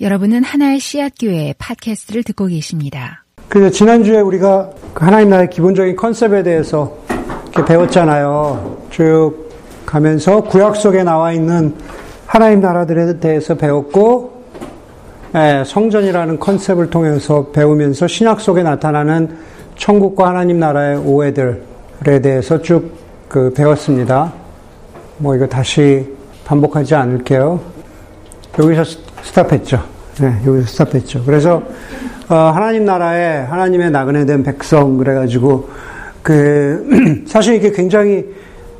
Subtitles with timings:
[0.00, 3.24] 여러분은 하나의 씨앗교회 팟캐스트를 듣고 계십니다.
[3.48, 6.96] 그래서 지난주에 우리가 그 하나님 나라의 기본적인 컨셉에 대해서
[7.52, 8.86] 이렇게 배웠잖아요.
[8.90, 9.50] 쭉
[9.86, 11.74] 가면서 구약 속에 나와 있는
[12.26, 14.42] 하나님 나라들에 대해서 배웠고,
[15.36, 19.36] 예, 성전이라는 컨셉을 통해서 배우면서 신약 속에 나타나는
[19.76, 23.04] 천국과 하나님 나라의 오해들에 대해서 쭉
[23.34, 24.32] 그 배웠습니다.
[25.18, 26.06] 뭐 이거 다시
[26.44, 27.60] 반복하지 않을게요.
[28.60, 28.84] 여기서
[29.24, 29.82] 스탑했죠.
[30.20, 31.24] 네, 여기서 스탑했죠.
[31.24, 31.62] 그래서
[32.28, 35.68] 어, 하나님 나라에 하나님의 나그네 된 백성 그래가지고
[36.22, 38.24] 그 사실 이게 굉장히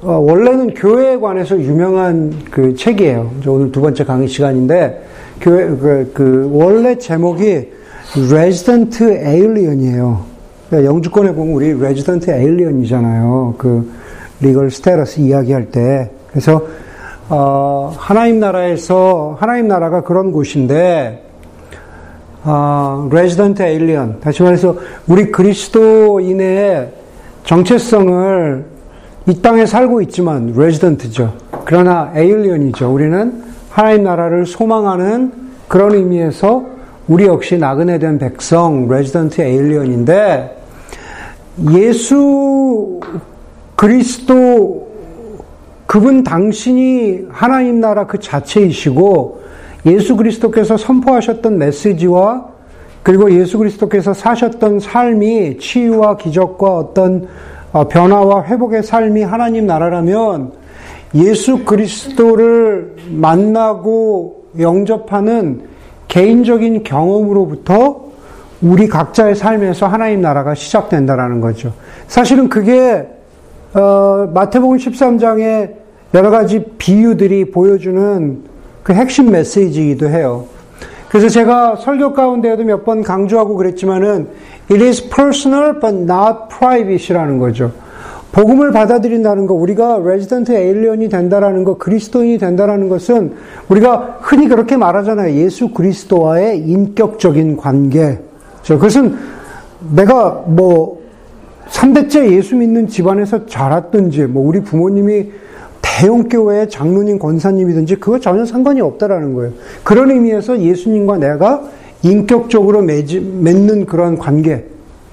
[0.01, 3.32] 어, 원래는 교회에 관해서 유명한 그 책이에요.
[3.46, 5.04] 오늘 두 번째 강의 시간인데
[5.41, 7.68] 교회 그, 그 원래 제목이
[8.30, 10.24] Resident Alien이에요.
[10.68, 13.54] 그러니까 영주권에 보면 우리 Resident Alien이잖아요.
[13.59, 13.90] 그
[14.41, 16.66] legal status 이야기할 때 그래서
[17.28, 21.24] 어, 하나님 나라에서 하나님 나라가 그런 곳인데
[22.45, 26.93] 어, resident alien 다시 말해서 우리 그리스도인의
[27.45, 28.65] 정체성을
[29.26, 31.32] 이 땅에 살고 있지만 resident죠.
[31.65, 32.93] 그러나 alien이죠.
[32.93, 35.32] 우리는 하나님 나라를 소망하는
[35.66, 36.63] 그런 의미에서
[37.09, 40.62] 우리 역시 나그네 된 백성 resident alien인데
[41.73, 43.01] 예수
[43.76, 44.84] 그리스도
[45.95, 49.42] 그분 당신이 하나님 나라 그 자체이시고
[49.87, 52.46] 예수 그리스도께서 선포하셨던 메시지와
[53.04, 57.28] 그리고 예수 그리스도께서 사셨던 삶이 치유와 기적과 어떤
[57.70, 60.51] 어, 변화와 회복의 삶이 하나님 나라라면
[61.14, 65.62] 예수 그리스도를 만나고 영접하는
[66.08, 68.06] 개인적인 경험으로부터
[68.60, 71.72] 우리 각자의 삶에서 하나님 나라가 시작된다라는 거죠.
[72.08, 73.06] 사실은 그게
[73.75, 75.84] 어, 마태복음 13장에
[76.15, 78.38] 여러 가지 비유들이 보여주는
[78.82, 80.47] 그 핵심 메시지이기도 해요.
[81.09, 84.28] 그래서 제가 설교 가운데에도 몇 번 강조하고 그랬지만은
[84.70, 87.72] it is personal but not private이라는 거죠.
[88.32, 93.34] 복음을 받아들인다는 거, 우리가 resident alien이 된다라는 거, 그리스도인이 된다라는 것은
[93.69, 95.34] 우리가 흔히 그렇게 말하잖아요.
[95.36, 98.19] 예수 그리스도와의 인격적인 관계.
[98.66, 99.16] 그것은
[99.94, 101.00] 내가 뭐
[101.69, 105.31] 3대째 예수 믿는 집안에서 자랐든지, 뭐 우리 부모님이
[105.94, 109.53] 대형교회의 장로님, 권사님이든지 그거 전혀 상관이 없다라는 거예요.
[109.84, 111.62] 그런 의미에서 예수님과 내가
[112.03, 114.65] 인격적으로 맺, 맺는 그런 관계,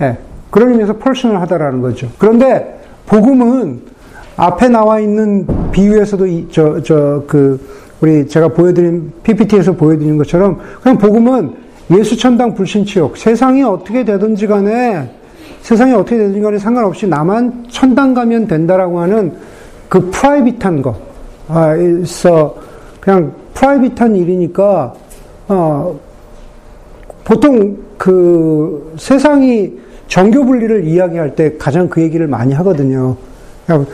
[0.01, 0.17] 예,
[0.49, 2.09] 그런 의미에서 퍼스널하다라는 거죠.
[2.17, 3.81] 그런데 복음은
[4.37, 7.59] 앞에 나와 있는 비유에서도 저, 저, 그,
[8.01, 11.51] 우리 제가 보여드린, PPT에서 보여드린 것처럼 그냥 복음은
[11.91, 15.11] 예수 천당 불신치욕, 세상이 어떻게 되든지 간에
[15.61, 19.33] 세상이 어떻게 되든지 간에 상관없이 나만 천당 가면 된다라고 하는
[19.91, 20.95] 그 프라이빗한 거,
[21.49, 22.55] 아, 있어
[23.01, 24.93] 그냥 프라이빗한 일이니까
[25.49, 25.99] 어,
[27.25, 29.73] 보통 그 세상이
[30.07, 33.17] 종교 분리를 이야기할 때 가장 그 얘기를 많이 하거든요.
[33.65, 33.85] 그냥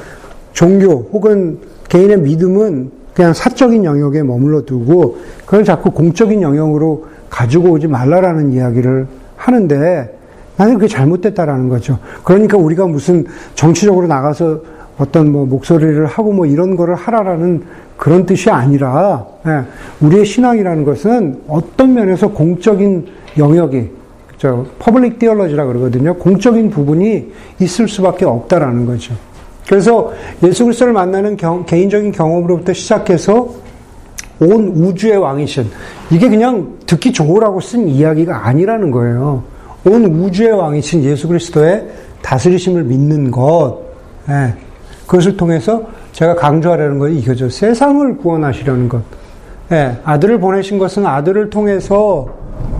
[0.54, 1.58] 종교 혹은
[1.90, 9.08] 개인의 믿음은 그냥 사적인 영역에 머물러 두고 그걸 자꾸 공적인 영역으로 가지고 오지 말라라는 이야기를
[9.36, 10.16] 하는데
[10.58, 11.98] 나는 그게 잘못됐다라는 거죠.
[12.24, 13.26] 그러니까 우리가 무슨
[13.56, 17.64] 정치적으로 나가서 어떤 뭐 목소리를 하고 뭐 이런 거를 하라라는
[17.98, 19.62] 그런 뜻이 아니라 예,
[20.06, 23.08] 우리의 신앙이라는 것은 어떤 면에서 공적인
[23.38, 23.90] 영역이
[24.38, 26.16] 저 public theology라 그러거든요.
[26.16, 29.16] 공적인 부분이 있을 수밖에 없다라는 거죠.
[29.68, 30.14] 그래서
[30.44, 33.50] 예수 그리스도를 만나는 경, 개인적인 경험으로부터 시작해서
[34.40, 35.66] 온 우주의 왕이신
[36.12, 39.44] 이게 그냥 듣기 좋으라고 쓴 이야기가 아니라는 거예요.
[39.86, 41.88] 온 우주의 왕이신 예수 그리스도의
[42.22, 43.80] 다스리심을 믿는 것,
[44.30, 44.54] 예.
[45.08, 47.50] 그것을 통해서 제가 강조하려는 것이 이거죠.
[47.50, 49.02] 세상을 구원하시려는 것.
[49.72, 49.98] 예.
[50.04, 52.28] 아들을 보내신 것은 아들을 통해서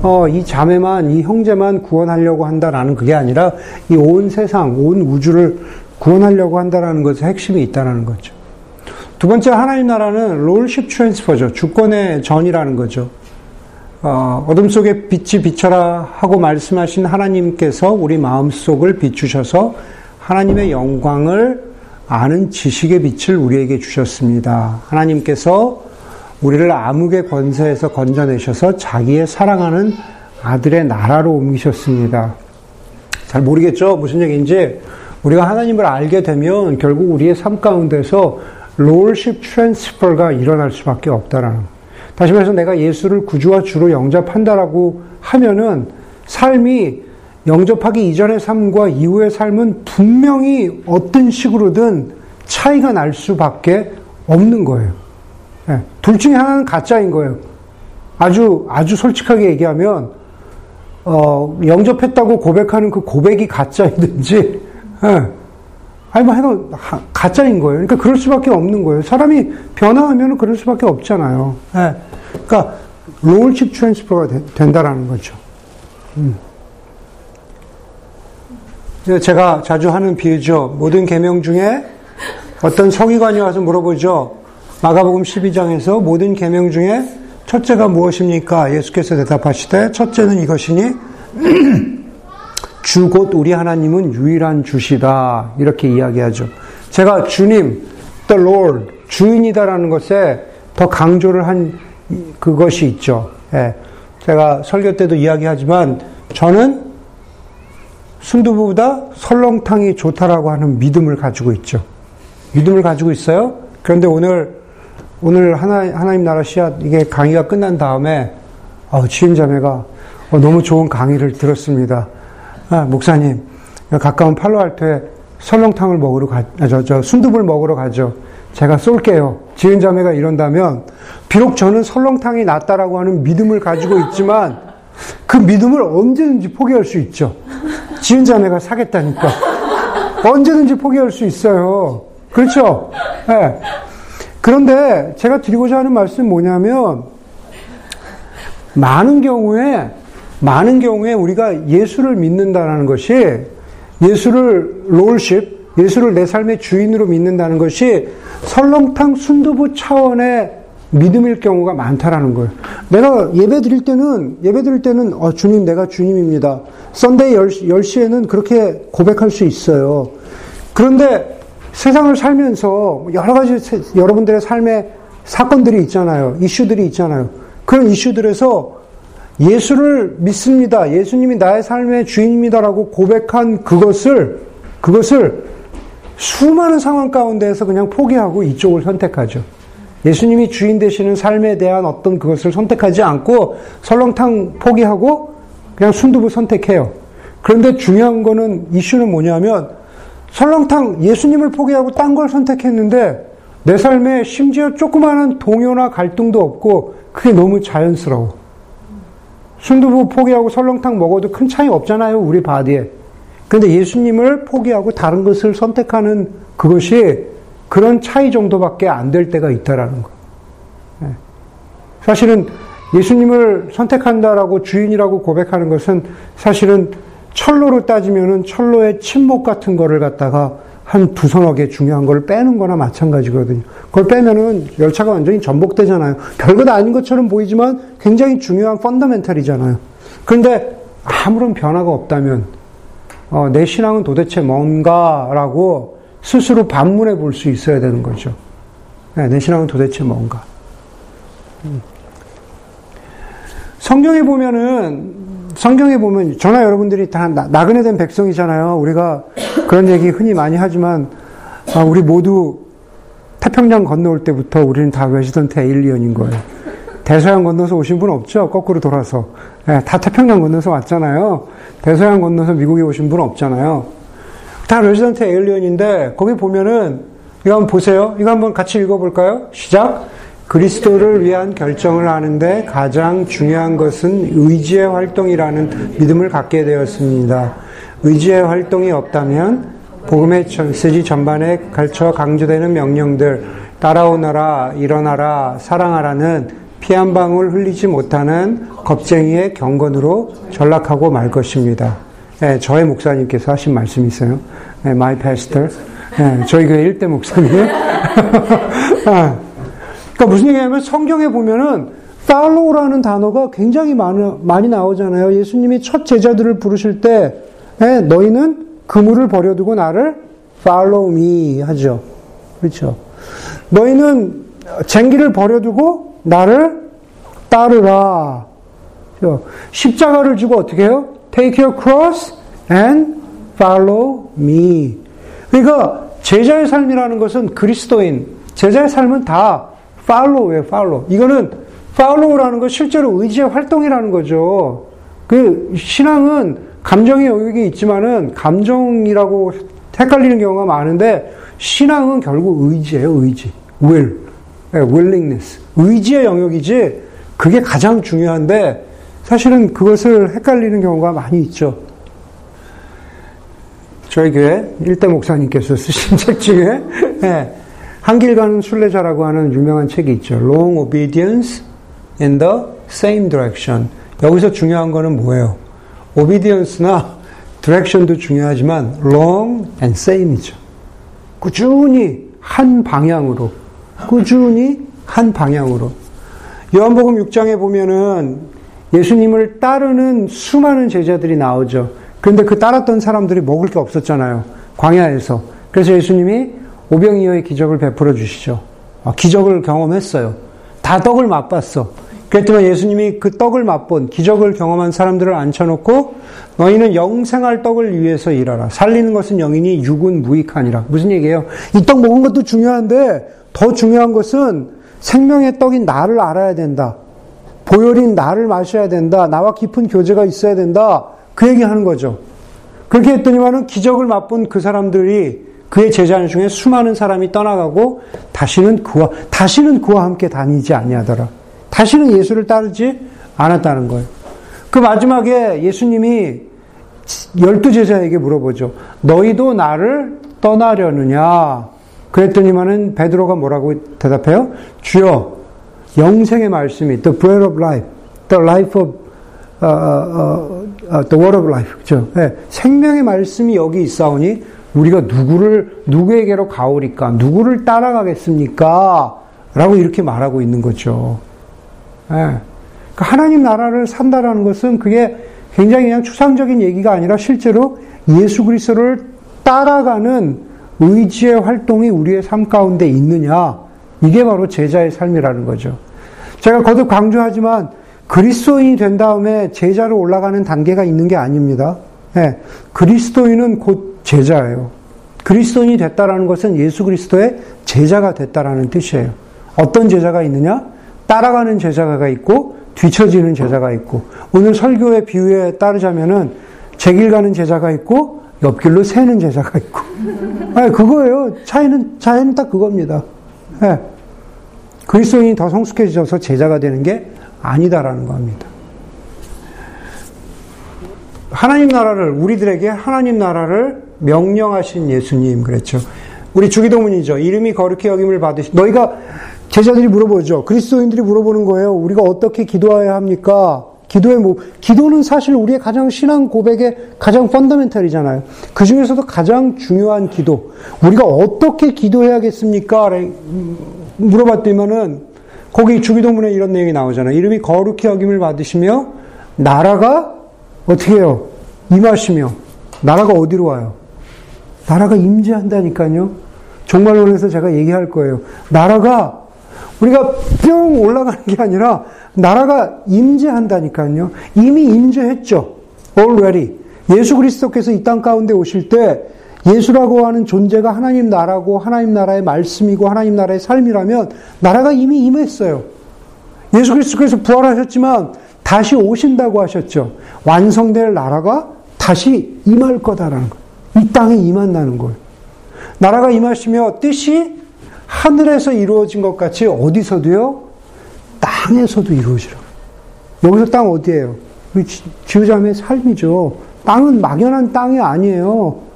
[0.02, 3.52] 어, 이 자매만, 이 형제만 구원하려고 한다라는 그게 아니라
[3.90, 5.60] 이 온 세상, 온 우주를
[6.00, 8.34] 구원하려고 한다라는 것에 핵심이 있다라는 거죠.
[9.20, 11.54] 두 번째 하나님 나라는 롤십 트랜스퍼죠.
[11.54, 13.10] 주권의 전이라는 거죠.
[14.04, 19.74] 어, 어둠 속에 빛이 비쳐라 하고 말씀하신 하나님께서 우리 마음 속을 비추셔서
[20.20, 21.67] 하나님의 영광을
[22.08, 24.82] 아는 지식의 빛을 우리에게 주셨습니다.
[24.86, 25.84] 하나님께서
[26.42, 29.92] 우리를 암흑의 권세에서 건져내셔서 자기의 사랑하는
[30.42, 32.36] 아들의 나라로 옮기셨습니다.
[33.28, 33.98] 잘 모르겠죠?
[33.98, 34.80] 무슨 얘기인지.
[35.24, 38.40] 우리가 하나님을 알게 되면 결국 우리의 삶 가운데서
[38.78, 41.62] lordship transfer가 일어날 수밖에 없다라는
[42.16, 45.88] 다시 말해서 내가 예수를 구주와 주로 영접한다라고 하면은
[46.28, 47.07] 삶이
[47.48, 52.12] 영접하기 이전의 삶과 이후의 삶은 분명히 어떤 식으로든
[52.46, 53.92] 차이가 날 수밖에
[54.28, 54.92] 없는 거예요.
[55.66, 55.82] 네.
[56.02, 57.38] 둘 중에 하나는 가짜인 거예요.
[58.18, 60.12] 아주, 아주 솔직하게 얘기하면,
[61.06, 64.62] 어, 영접했다고 고백하는 그 고백이 가짜이든지,
[65.04, 65.32] 예.
[66.12, 66.70] 아니, 뭐, 해도
[67.14, 67.86] 가짜인 거예요.
[67.86, 69.02] 그러니까 그럴 수밖에 없는 거예요.
[69.04, 71.56] 사람이 변화하면 그럴 수밖에 없잖아요.
[71.76, 71.96] 예.
[72.46, 72.74] 그러니까,
[73.22, 75.36] lordship transfer가 된다라는 거죠.
[76.18, 76.36] 음.
[79.08, 80.76] 제가 자주 하는 비유죠.
[80.78, 81.84] 모든 계명 중에
[82.62, 84.36] 어떤 서기관이 와서 물어보죠.
[84.82, 87.08] 마가복음 12장에서 모든 계명 중에
[87.46, 88.76] 첫째가 무엇입니까?
[88.76, 90.92] 예수께서 대답하시되 첫째는 이것이니
[92.84, 96.48] 주 곧 우리 하나님은 유일한 주시다 이렇게 이야기하죠.
[96.90, 97.86] 제가 주님,
[98.28, 100.44] the Lord, 주인이다라는 것에
[100.76, 101.80] 더 강조를 한
[102.40, 103.32] 그것이 있죠.
[103.54, 103.74] 예.
[104.26, 106.00] 제가 설교 때도 이야기하지만
[106.34, 106.87] 저는
[108.20, 111.84] 순두부보다 설렁탕이 좋다라고 하는 믿음을 가지고 있죠.
[112.54, 113.56] 믿음을 가지고 있어요.
[113.82, 114.58] 그런데 오늘
[115.22, 118.34] 오늘 하나 하나님 나라 씨앗 이게 강의가 끝난 다음에
[118.92, 119.86] 어, 지인자매가
[120.32, 122.08] 어, 너무 좋은 강의를 들었습니다.
[122.70, 123.42] 아, 목사님
[124.00, 125.02] 가까운 팔로알토에
[125.40, 128.14] 설렁탕을 먹으러 가, 아, 저, 저 순두부를 먹으러 가죠.
[128.54, 129.40] 제가 쏠게요.
[129.56, 130.84] 지은 자매가 이런다면
[131.30, 134.67] 비록 저는 설렁탕이 낫다라고 하는 믿음을 가지고 있지만
[135.26, 137.36] 그 믿음을 언제든지 포기할 수 있죠.
[138.02, 139.28] 지은자매가 사겠다니까.
[140.24, 142.04] 언제든지 포기할 수 있어요.
[142.32, 142.92] 그렇죠?
[143.28, 143.60] 네.
[144.42, 147.04] 그런데 제가 드리고자 하는 말씀은 뭐냐면
[148.74, 149.90] 많은 경우에
[150.40, 153.40] 많은 경우에 우리가 예수를 믿는다는 것이
[154.02, 158.08] 예수를 lordship, 예수를 내 삶의 주인으로 믿는다는 것이
[158.44, 160.57] 설렁탕 순두부 차원의
[160.92, 162.50] 믿음일 경우가 많다라는 거예요.
[162.90, 166.62] 내가 예배 드릴 때는, 예배 드릴 때는, 어, 주님, 내가 주님입니다.
[166.94, 170.10] Sunday 10시, 에는 그렇게 고백할 수 있어요.
[170.74, 171.40] 그런데
[171.74, 173.58] 세상을 살면서 여러 가지
[173.96, 174.90] 여러분들의 삶의
[175.26, 176.38] 사건들이 있잖아요.
[176.40, 177.30] 이슈들이 있잖아요.
[177.66, 178.78] 그런 이슈들에서
[179.40, 180.92] 예수를 믿습니다.
[180.92, 184.40] 예수님이 나의 삶의 주인입니다라고 고백한 그것을,
[184.82, 185.44] 그것을
[186.16, 189.44] 수많은 상황 가운데에서 그냥 포기하고 이쪽을 선택하죠.
[190.08, 195.36] 예수님이 주인 되시는 삶에 대한 어떤 그것을 선택하지 않고 설렁탕 포기하고
[195.76, 196.92] 그냥 순두부 선택해요.
[197.42, 199.70] 그런데 중요한 거는 이슈는 뭐냐면
[200.32, 203.28] 설렁탕 예수님을 포기하고 딴 걸 선택했는데
[203.64, 208.34] 내 삶에 심지어 조그마한 동요나 갈등도 없고 그게 너무 자연스러워.
[209.60, 212.90] 순두부 포기하고 설렁탕 먹어도 큰 차이 없잖아요, 우리 바디에.
[213.48, 217.26] 근데 예수님을 포기하고 다른 것을 선택하는 그것이
[217.70, 220.10] 그런 차이 정도밖에 안 될 때가 있다라는 거.
[221.04, 221.08] 예.
[222.02, 222.48] 사실은
[222.96, 226.04] 예수님을 선택한다라고 주인이라고 고백하는 것은
[226.38, 226.92] 사실은
[227.34, 230.54] 철로로 따지면은 철로의 침묵 같은 거를 갖다가
[230.86, 233.62] 한 두서너 개 중요한 걸 빼는 거나 마찬가지거든요.
[233.88, 236.16] 그걸 빼면은 열차가 완전히 전복되잖아요.
[236.38, 239.78] 별것 아닌 것처럼 보이지만 굉장히 중요한 펀더멘탈이잖아요.
[240.24, 242.46] 그런데 아무런 변화가 없다면,
[243.32, 248.34] 어, 내 신앙은 도대체 뭔가라고 스스로 반문해 볼 수 있어야 되는 거죠.
[249.16, 250.44] 네, 내 신앙은 도대체 뭔가.
[251.66, 251.82] 음.
[253.80, 255.14] 성경에 보면은,
[255.56, 258.78] 성경에 보면, 저나 여러분들이 다 나그네 된 백성이잖아요.
[258.78, 259.24] 우리가
[259.68, 261.10] 그런 얘기 흔히 많이 하지만,
[261.76, 262.60] 아, 우리 모두
[263.40, 266.38] 태평양 건너올 때부터 우리는 다 resident alien인 거예요.
[267.04, 268.50] 대서양 건너서 오신 분 없죠?
[268.50, 269.30] 거꾸로 돌아서.
[269.66, 271.48] 네, 다 태평양 건너서 왔잖아요.
[271.82, 273.86] 대서양 건너서 미국에 오신 분 없잖아요.
[274.68, 277.02] 다 resident alien인데 거기 보면은
[277.46, 278.16] 이거 한번 보세요.
[278.20, 279.48] 이거 한번 같이 읽어볼까요?
[279.54, 280.08] 시작.
[280.48, 287.54] 그리스도를 위한 결정을 하는데 가장 중요한 것은 의지의 활동이라는 믿음을 갖게 되었습니다.
[288.04, 293.46] 의지의 활동이 없다면 복음의 메시지 전반에 걸쳐 강조되는 명령들
[293.80, 302.07] 따라오너라 일어나라 사랑하라는 피 한 방울 흘리지 못하는 겁쟁이의 경건으로 전락하고 말 것입니다.
[302.40, 304.40] 네, 저의 목사님께서 하신 말씀이 있어요.
[304.84, 305.70] 네, my pastor.
[306.20, 307.50] 네, 저희 교회 일대 목사님.
[309.08, 309.36] 아,
[310.14, 311.90] 그러니까 무슨 얘기냐면 성경에 보면은
[312.26, 315.34] follow라는 단어가 굉장히 많이, 많이 나오잖아요.
[315.34, 317.34] 예수님이 첫 제자들을 부르실 때
[317.80, 320.16] 네, 너희는 그물을 버려두고 나를
[320.60, 322.02] follow me 하죠.
[322.60, 322.98] 그렇죠.
[323.70, 324.46] 너희는
[324.86, 326.88] 쟁기를 버려두고 나를
[327.50, 328.46] 따르라.
[329.72, 331.17] 십자가를 주고 어떻게 해요?
[331.38, 332.34] Take your cross
[332.72, 333.22] and
[333.54, 334.98] follow me.
[335.52, 338.26] 그러니까 제자의 삶이라는 것은 그리스도인,
[338.56, 339.68] 제자의 삶은 다
[340.04, 341.06] follow예요, follow.
[341.10, 341.52] 이거는
[341.94, 344.88] follow라는 건 실제로 의지의 활동이라는 거죠.
[345.28, 349.52] 그 신앙은 감정의 영역이 있지만은 감정이라고
[350.00, 353.52] 헷갈리는 경우가 많은데 신앙은 결국 의지예요, 의지.
[353.84, 354.18] will.
[354.74, 355.60] willingness.
[355.76, 357.04] 의지의 영역이지
[357.38, 358.87] 그게 가장 중요한데
[359.28, 361.78] 사실은 그것을 헷갈리는 경우가 많이 있죠.
[364.08, 366.82] 저희 교회 일대 목사님께서 쓰신 책 중에
[367.20, 367.54] 네,
[368.00, 370.36] 한길 가는 순례자라고 하는 유명한 책이 있죠.
[370.36, 371.62] Long Obedience
[372.22, 372.54] in the
[372.90, 373.90] Same Direction.
[374.24, 375.58] 여기서 중요한 거는 뭐예요?
[376.16, 377.18] Obedience나
[377.60, 380.56] Direction도 중요하지만 Long and Same이죠.
[381.40, 383.52] 꾸준히 한 방향으로,
[384.08, 385.92] 꾸준히 한 방향으로.
[386.74, 388.56] 요한복음 6장에 보면은
[388.94, 391.92] 예수님을 따르는 수많은 제자들이 나오죠.
[392.22, 394.44] 그런데 그 따랐던 사람들이 먹을 게 없었잖아요.
[394.78, 395.42] 광야에서.
[395.72, 396.52] 그래서 예수님이
[396.90, 398.62] 오병이어의 기적을 베풀어 주시죠.
[399.04, 400.34] 아, 기적을 경험했어요.
[400.82, 401.92] 다 떡을 맛봤어.
[402.30, 406.16] 그랬더니 예수님이 그 떡을 맛본 기적을 경험한 사람들을 앉혀놓고
[406.58, 408.68] 너희는 영생할 떡을 위해서 일하라.
[408.70, 410.86] 살리는 것은 영이니 육은 무익하니라.
[410.90, 411.46] 무슨 얘기예요?
[411.76, 416.96] 이 떡 먹은 것도 중요한데 더 중요한 것은 생명의 떡인 나를 알아야 된다.
[417.68, 419.28] 보혈인 나를 마셔야 된다.
[419.28, 421.06] 나와 깊은 교제가 있어야 된다.
[421.36, 422.20] 그 얘기 하는 거죠.
[422.88, 429.82] 그렇게 했더니만은 기적을 맛본 그 사람들이 그의 제자 중에 수많은 사람이 떠나가고 다시는 그와 다시는
[429.82, 431.28] 그와 함께 다니지 아니하더라.
[431.70, 433.00] 다시는 예수를 따르지
[433.36, 434.06] 않았다는 거예요.
[434.72, 436.42] 그 마지막에 예수님이
[437.40, 438.74] 열두 제자에게 물어보죠.
[439.02, 441.68] 너희도 나를 떠나려느냐?
[442.12, 444.52] 그랬더니만은 베드로가 뭐라고 대답해요?
[444.82, 445.37] 주여
[445.98, 447.88] 영생의 말씀이 the bread of life,
[448.28, 448.96] the life of
[449.62, 452.08] uh, uh, uh, the word of life, 그죠?
[452.14, 452.36] 네.
[452.50, 454.44] 생명의 말씀이 여기 있사오니
[454.76, 457.12] 우리가 누구를 누구에게로 가오리까?
[457.12, 459.22] 누구를 따라가겠습니까?
[459.56, 461.20] 라고 이렇게 말하고 있는 거죠.
[462.10, 462.38] 네.
[462.96, 465.18] 하나님 나라를 산다라는 것은 그게
[465.54, 469.06] 굉장히 그냥 추상적인 얘기가 아니라 실제로 예수 그리스도를
[469.44, 470.40] 따라가는
[470.80, 473.58] 의지의 활동이 우리의 삶 가운데 있느냐?
[474.02, 475.78] 이게 바로 제자의 삶이라는 거죠.
[476.40, 477.70] 제가 거듭 강조하지만
[478.08, 481.78] 그리스도인이 된 다음에 제자로 올라가는 단계가 있는 게 아닙니다.
[482.14, 482.40] 네,
[482.74, 484.72] 그리스도인은 곧 제자예요.
[485.24, 489.10] 그리스도인이 됐다라는 것은 예수 그리스도의 제자가 됐다라는 뜻이에요.
[489.58, 490.64] 어떤 제자가 있느냐?
[491.06, 496.32] 따라가는 제자가 있고 뒤처지는 제자가 있고 오늘 설교의 비유에 따르자면은
[496.78, 499.80] 제 길 가는 제자가 있고 옆길로 새는 제자가 있고
[500.56, 501.34] 네, 그거예요.
[501.44, 503.04] 차이는 차이는 딱 그겁니다.
[503.60, 503.78] 네.
[504.88, 507.06] 그리스도인이 더 성숙해져서 제자가 되는 게
[507.42, 508.48] 아니다라는 겁니다.
[511.30, 515.80] 하나님 나라를 우리들에게 하나님 나라를 명령하신 예수님 그랬죠.
[516.34, 517.18] 우리 주기도문이죠.
[517.18, 518.52] 이름이 거룩히 여김을 받으시.
[518.54, 518.98] 너희가
[519.50, 520.46] 제자들이 물어보죠.
[520.46, 521.74] 그리스도인들이 물어보는 거예요.
[521.74, 523.66] 우리가 어떻게 기도해야 합니까?
[523.88, 528.24] 기도의 뭐 기도는 사실 우리의 가장 신앙 고백의 가장 펀더멘탈이잖아요.
[528.54, 530.52] 그 중에서도 가장 중요한 기도.
[530.84, 532.90] 우리가 어떻게 기도해야겠습니까?
[533.98, 535.02] 물어봤더니만은
[535.52, 537.16] 거기 주기도문에 이런 내용이 나오잖아요.
[537.18, 538.88] 이름이 거룩히 여김을 받으시며
[539.36, 540.14] 나라가
[540.66, 541.28] 어떻게 해요?
[541.72, 542.32] 임하시며
[542.82, 543.74] 나라가 어디로 와요?
[544.68, 546.12] 나라가 임재한다니까요.
[546.66, 548.22] 종말론에서 제가 얘기할 거예요.
[548.50, 549.24] 나라가
[549.80, 550.12] 우리가
[550.44, 554.12] 뿅 올라가는 게 아니라 나라가 임재한다니까요.
[554.36, 555.56] 이미 임재했죠.
[555.98, 556.56] already.
[556.96, 559.04] 예수 그리스도께서 이 땅 가운데 오실 때
[559.48, 565.64] 예수라고 하는 존재가 하나님 나라고 하나님 나라의 말씀이고 하나님 나라의 삶이라면 나라가 이미 임했어요.
[566.54, 568.14] 예수 그리스도께서 부활하셨지만
[568.44, 569.94] 다시 오신다고 하셨죠.
[570.26, 573.48] 완성될 나라가 다시 임할 거다라는 거예요.
[573.86, 574.96] 이 땅에 임한다는 거예요.
[575.78, 577.38] 나라가 임하시며 뜻이
[577.86, 580.44] 하늘에서 이루어진 것 같이 어디서도요?
[581.20, 582.44] 땅에서도 이루어지라고.
[583.24, 584.16] 여기서 땅 어디예요?
[584.54, 584.66] 우리
[585.06, 586.36] 지우자매의 삶이죠.
[586.66, 588.67] 땅은 막연한 땅이 아니에요.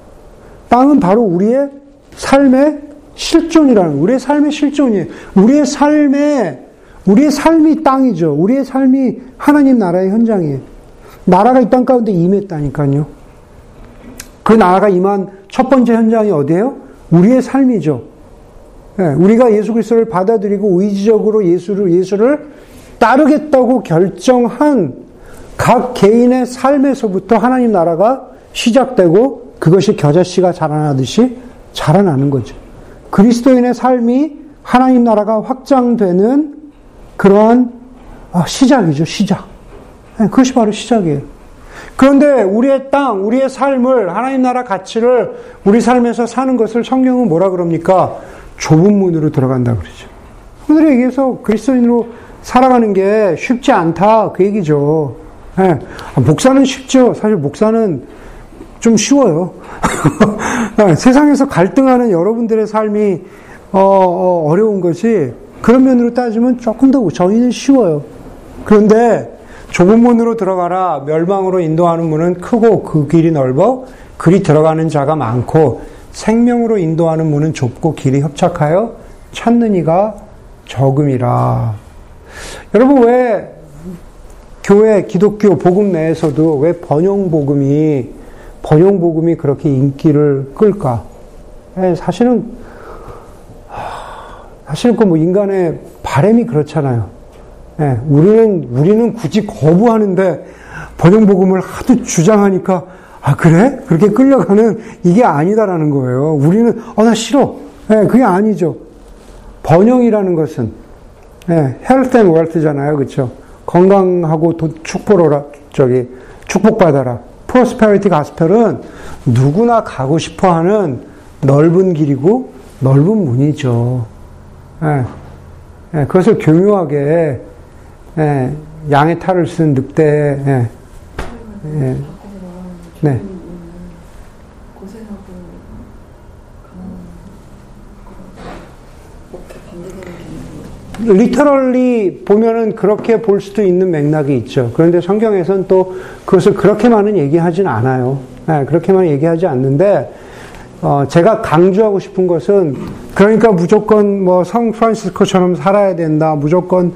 [0.72, 1.70] 땅은 바로 우리의
[2.16, 2.80] 삶의
[3.16, 5.06] 실존이라는 우리의 삶의 실존이에요.
[5.36, 6.60] 우리의 삶의
[7.06, 8.34] 우리의 삶이 땅이죠.
[8.34, 10.60] 우리의 삶이 하나님 나라의 현장이에요.
[11.26, 13.06] 나라가 이 땅 가운데 임했다니까요.
[14.44, 16.78] 그 나라가 임한 첫 번째 현장이 어디예요?
[17.12, 18.04] 우리의 삶이죠.
[18.96, 22.48] 네, 우리가 예수 그리스도를 받아들이고 의지적으로 예수를 예수를
[22.98, 24.94] 따르겠다고 결정한
[25.58, 31.38] 각 개인의 삶에서부터 하나님 나라가 시작되고 그것이 겨자씨가 자라나듯이
[31.72, 32.56] 자라나는 거죠.
[33.12, 36.56] 그리스도인의 삶이 하나님 나라가 확장되는
[37.16, 37.72] 그러한
[38.32, 39.46] 아, 시작이죠, 시작.
[40.18, 41.22] 네, 그것이 바로 시작이에요.
[41.96, 48.18] 그런데 우리의 땅, 우리의 삶을, 하나님 나라 가치를 우리 삶에서 사는 것을 성경은 뭐라 그럽니까?
[48.58, 50.08] 좁은 문으로 들어간다 그러죠.
[50.68, 52.08] 오늘 얘기해서 그리스도인으로
[52.42, 55.18] 살아가는 게 쉽지 않다 그 얘기죠.
[55.56, 55.78] 네.
[56.16, 57.14] 목사는 쉽죠.
[57.14, 58.21] 사실 목사는
[58.82, 59.54] 좀 쉬워요.
[60.76, 63.22] 네, 세상에서 갈등하는 여러분들의 삶이
[63.72, 68.04] 어, 어, 어려운 것이 그런 면으로 따지면 조금 더 저희는 쉬워요.
[68.66, 71.04] 그런데 좁은 문으로 들어가라.
[71.06, 73.86] 멸망으로 인도하는 문은 크고 그 길이 넓어
[74.18, 78.96] 그리 들어가는 자가 많고 생명으로 인도하는 문은 좁고 길이 협착하여
[79.32, 80.16] 찾는 이가
[80.66, 81.76] 적음이라.
[82.74, 83.48] 여러분 왜
[84.64, 88.21] 교회 기독교 복음 내에서도 왜 번영 복음이
[88.62, 91.04] 번영 복음이 그렇게 인기를 끌까?
[91.78, 92.46] 예, 사실은
[94.68, 97.08] 사실은 그 뭐 인간의 바램이 그렇잖아요.
[97.80, 100.46] 예, 우리는 우리는 굳이 거부하는데
[100.98, 102.86] 번영 복음을 하도 주장하니까
[103.22, 103.80] 아 그래?
[103.88, 106.34] 그렇게 끌려가는 이게 아니다라는 거예요.
[106.36, 107.56] 우리는 어나 싫어.
[107.92, 108.78] 예, 그게 아니죠.
[109.64, 110.72] 번영이라는 것은
[111.50, 111.54] 예,
[111.90, 113.32] health and wealth잖아요, 그렇죠?
[113.66, 116.08] 건강하고 축복으로 저기
[116.48, 117.20] 축복받아라.
[117.52, 118.82] prosperity gospel은
[119.26, 121.02] 누구나 가고 싶어 하는
[121.42, 124.06] 넓은 길이고 넓은 문이죠.
[124.84, 125.04] 예,
[125.94, 127.42] 예, 그것을 교묘하게
[128.18, 128.52] 예,
[128.90, 130.04] 양의 탈을 쓴 늑대.
[130.48, 130.70] 예,
[131.66, 131.98] 예,
[133.02, 133.22] 네.
[141.04, 144.72] 리터럴리 보면은 그렇게 볼 수도 있는 맥락이 있죠.
[144.74, 148.20] 그런데 성경에서는 또 그것을 그렇게만은 얘기하진 않아요.
[148.48, 150.12] 네, 그렇게만 얘기하지 않는데,
[150.82, 152.76] 어, 제가 강조하고 싶은 것은,
[153.14, 156.94] 그러니까 무조건 뭐 성 프란시스코처럼 살아야 된다, 무조건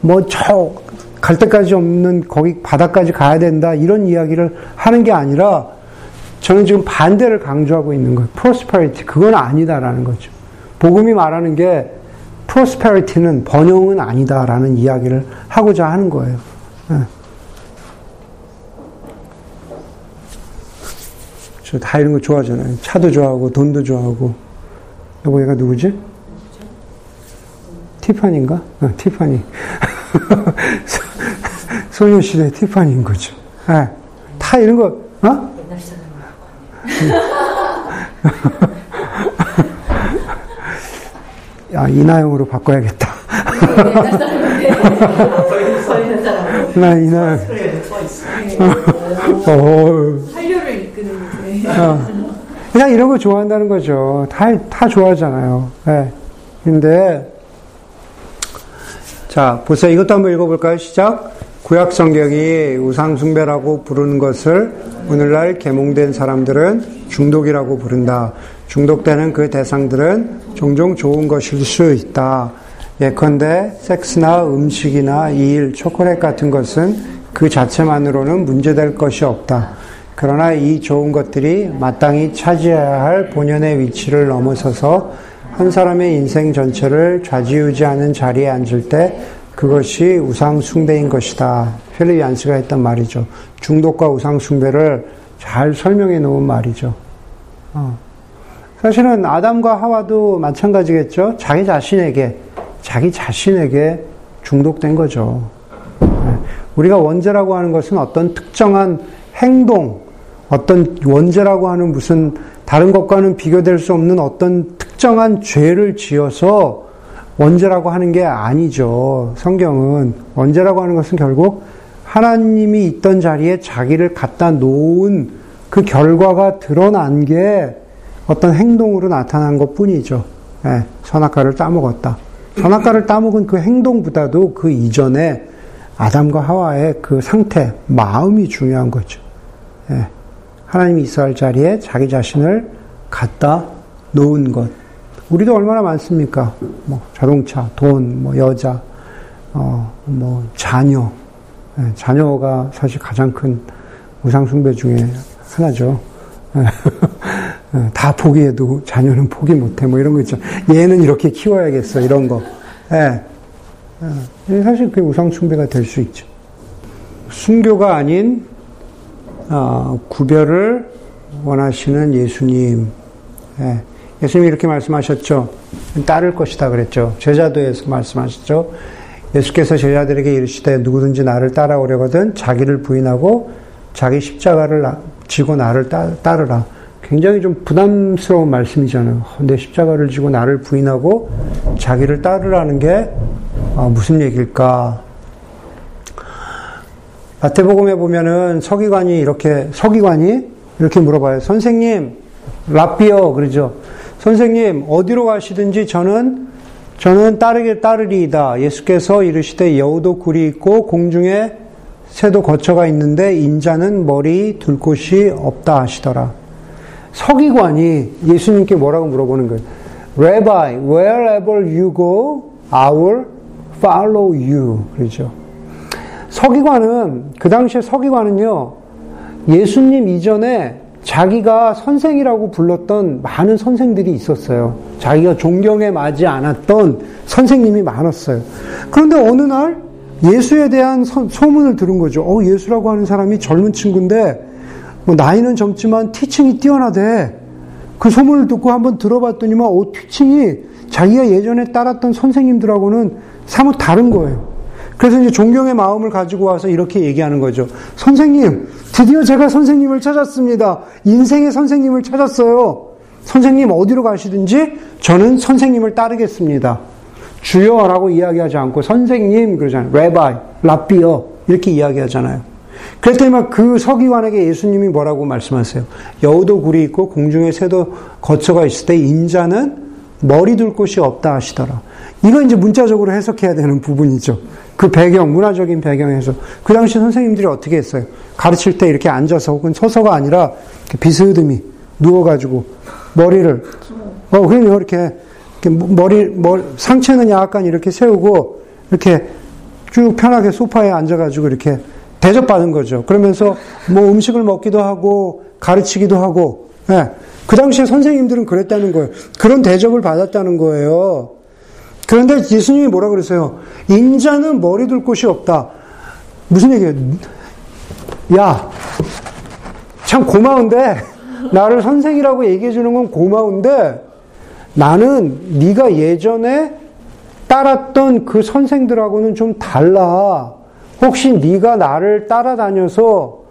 [0.00, 5.66] 뭐 저갈 때까지 없는 거기 바다까지 가야 된다, 이런 이야기를 하는 게 아니라,
[6.40, 8.28] 저는 지금 반대를 강조하고 있는 거예요.
[8.34, 9.06] 프로스퍼리티.
[9.06, 10.30] 그건 아니다라는 거죠.
[10.80, 11.88] 복음이 말하는 게
[12.52, 16.38] 프로스페리티는 번영은 아니다라는 이야기를 하고자 하는 거예요.
[16.88, 16.98] 네.
[21.62, 22.76] 저다 이런 거 좋아하잖아요.
[22.82, 24.34] 차도 좋아하고 돈도 좋아하고.
[25.24, 25.98] 여보 얘가 누구지?
[28.02, 28.60] 티파니인가?
[28.82, 29.42] 어, 티파니.
[31.90, 33.34] 소녀시대 티파니인 거죠.
[33.66, 33.88] 네.
[34.38, 35.52] 다 이런 거, 어?
[41.82, 43.08] 야, 이나영으로 바꿔야겠다.
[46.74, 47.38] 나 이나영.
[49.46, 50.18] 어.
[50.32, 52.06] 한류를 이끄는 어.
[52.72, 54.26] 그냥 이런 거 좋아한다는 거죠.
[54.30, 55.70] 다, 다 좋아하잖아요.
[55.84, 56.12] 네.
[56.62, 57.28] 근데,
[59.28, 59.90] 자, 보세요.
[59.92, 60.78] 이것도 한번 읽어볼까요?
[60.78, 61.32] 시작.
[61.62, 64.74] 구약 성경이 우상숭배라고 부르는 것을
[65.08, 68.32] 오늘날 개몽된 사람들은 중독이라고 부른다.
[68.66, 72.52] 중독되는 그 대상들은 종종 좋은 것일 수 있다.
[73.00, 76.96] 예컨대 섹스나 음식이나 이일, 초콜릿 같은 것은
[77.32, 79.70] 그 자체만으로는 문제될 것이 없다.
[80.16, 85.12] 그러나 이 좋은 것들이 마땅히 차지해야 할 본연의 위치를 넘어서서
[85.52, 89.16] 한 사람의 인생 전체를 좌지우지하는 자리에 앉을 때
[89.54, 91.72] 그것이 우상숭배인 것이다.
[92.00, 93.26] 얀스가 했던 말이죠.
[93.60, 95.06] 중독과 우상숭배를
[95.38, 96.94] 잘 설명해 놓은 말이죠.
[97.74, 97.96] 어.
[98.80, 101.36] 사실은 아담과 하와도 마찬가지겠죠.
[101.38, 102.36] 자기 자신에게,
[102.80, 104.02] 자기 자신에게
[104.42, 105.48] 중독된 거죠.
[106.00, 106.08] 네.
[106.74, 108.98] 우리가 원죄라고 하는 것은 어떤 특정한
[109.36, 110.00] 행동,
[110.48, 112.34] 어떤 원죄라고 하는 무슨
[112.64, 116.88] 다른 것과는 비교될 수 없는 어떤 특정한 죄를 지어서
[117.42, 119.34] 원죄라고 하는 게 아니죠.
[119.36, 121.64] 성경은 원죄라고 하는 것은 결국
[122.04, 125.30] 하나님이 있던 자리에 자기를 갖다 놓은
[125.68, 127.76] 그 결과가 드러난 게
[128.26, 130.24] 어떤 행동으로 나타난 것 뿐이죠.
[130.66, 132.16] 예, 선악과를 따먹었다.
[132.60, 135.42] 선악과를 따먹은 그 행동보다도 그 이전에
[135.96, 139.20] 아담과 하와의 그 상태, 마음이 중요한 거죠.
[139.90, 140.06] 예,
[140.66, 142.70] 하나님이 있어야 할 자리에 자기 자신을
[143.10, 143.64] 갖다
[144.12, 144.81] 놓은 것.
[145.32, 146.54] 우리도 얼마나 많습니까?
[146.84, 148.80] 뭐 자동차, 돈, 뭐 여자,
[149.54, 151.10] 어, 뭐 자녀.
[151.78, 153.58] 예, 자녀가 사실 가장 큰
[154.24, 155.06] 우상숭배 중에
[155.48, 155.98] 하나죠.
[156.56, 156.60] 예.
[157.78, 159.86] 어, 다 포기해도 자녀는 포기 못해.
[159.86, 160.36] 뭐 이런 거 있죠.
[160.72, 162.00] 얘는 이렇게 키워야겠어.
[162.02, 162.42] 이런 거.
[162.92, 163.22] 예.
[164.50, 164.62] 예.
[164.62, 166.26] 사실 그게 우상숭배가 될 수 있죠.
[167.30, 168.44] 순교가 아닌,
[169.48, 170.90] 어, 구별을
[171.42, 172.88] 원하시는 예수님.
[173.60, 173.82] 예.
[174.22, 175.48] 예수님이 이렇게 말씀하셨죠.
[176.06, 177.14] 따를 것이다 그랬죠.
[177.18, 178.72] 제자도에서 말씀하셨죠.
[179.34, 183.50] 예수께서 제자들에게 이르시되 누구든지 나를 따라오려거든 자기를 부인하고
[183.94, 184.84] 자기 십자가를
[185.26, 186.64] 지고 나를 따 르라.
[187.02, 189.24] 굉장히 좀 부담스러운 말씀이잖아요.
[189.40, 191.30] 내 십자가를 지고 나를 부인하고
[191.78, 193.10] 자기를 따르라는 게
[193.76, 195.02] 아, 무슨 얘기일까?
[197.40, 201.40] 마태복음에 보면은 서기관이 이렇게 서기관이 이렇게 물어봐요.
[201.40, 202.16] 선생님,
[202.68, 203.81] 라비어 그러죠.
[204.22, 206.46] 선생님 어디로 가시든지 저는
[206.98, 208.60] 저는 따르게 따르리이다.
[208.60, 211.54] 예수께서 이르시되 여우도 굴이 있고 공중에
[212.06, 216.30] 새도 거처가 있는데 인자는 머리 둘 곳이 없다 하시더라.
[217.10, 219.62] 서기관이 예수님께 뭐라고 물어보는 거예요.
[220.16, 223.24] Rabbi, wherever you go, I will
[223.78, 224.84] follow you.
[224.94, 225.32] 그러죠.
[226.28, 228.72] 서기관은, 그 당시에 서기관은요,
[229.48, 234.76] 예수님 이전에 자기가 선생이라고 불렀던 많은 선생들이 있었어요.
[235.00, 238.40] 자기가 존경에 맞지 않았던 선생님이 많았어요.
[238.90, 239.82] 그런데 어느 날
[240.22, 242.22] 예수에 대한 소문을 들은 거죠.
[242.22, 244.40] 어, 예수라고 하는 사람이 젊은 친구인데,
[245.04, 247.34] 뭐 나이는 젊지만 티칭이 뛰어나대.
[247.98, 250.54] 그 소문을 듣고 한번 들어봤더니만, 어, 티칭이
[250.90, 254.51] 자기가 예전에 따랐던 선생님들하고는 사뭇 다른 거예요.
[255.02, 257.66] 그래서 이제 존경의 마음을 가지고 와서 이렇게 얘기하는 거죠.
[257.96, 260.78] 선생님, 드디어 제가 선생님을 찾았습니다.
[261.04, 262.86] 인생의 선생님을 찾았어요.
[263.24, 266.78] 선생님 어디로 가시든지 저는 선생님을 따르겠습니다.
[267.40, 269.90] 주여라고 이야기하지 않고 선생님 그러잖아요.
[269.92, 272.40] 레바이, 라비어 이렇게 이야기하잖아요.
[273.00, 275.82] 그랬더니 그 서기관에게 예수님이 뭐라고 말씀하세요?
[276.22, 279.81] 여우도 굴이 있고 공중에 새도 거처가 있을 때 인자는
[280.22, 281.82] 머리 둘 곳이 없다 하시더라.
[282.24, 284.38] 이건 이제 문자적으로 해석해야 되는 부분이죠.
[284.76, 286.34] 그 배경, 문화적인 배경에서.
[286.62, 288.04] 그 당시 선생님들이 어떻게 했어요?
[288.36, 290.52] 가르칠 때 이렇게 앉아서 혹은 서서가 아니라
[291.00, 291.62] 비스듬히
[291.98, 292.64] 누워가지고
[293.14, 293.62] 머리를,
[294.30, 295.12] 어, 그냥 이렇게
[295.68, 299.28] 머리, 머리, 상체는 약간 이렇게 세우고, 이렇게
[299.90, 301.78] 쭉 편하게 소파에 앉아가지고 이렇게
[302.20, 303.04] 대접받은 거죠.
[303.04, 303.56] 그러면서
[303.90, 307.10] 뭐 음식을 먹기도 하고, 가르치기도 하고, 예.
[307.46, 309.08] 그 당시에 선생님들은 그랬다는 거예요.
[309.38, 311.30] 그런 대접을 받았다는 거예요.
[312.06, 313.60] 그런데 예수님이 뭐라 그랬어요?
[313.88, 315.70] 인자는 머리 둘 곳이 없다.
[316.48, 316.94] 무슨 얘기예요?
[318.36, 318.70] 야,
[320.04, 320.96] 참 고마운데,
[321.52, 324.02] 나를 선생이라고 얘기해 주는 건 고마운데,
[324.74, 326.74] 나는 네가 예전에
[327.48, 330.52] 따랐던 그 선생들하고는 좀 달라.
[331.00, 333.41] 혹시 네가 나를 따라다녀서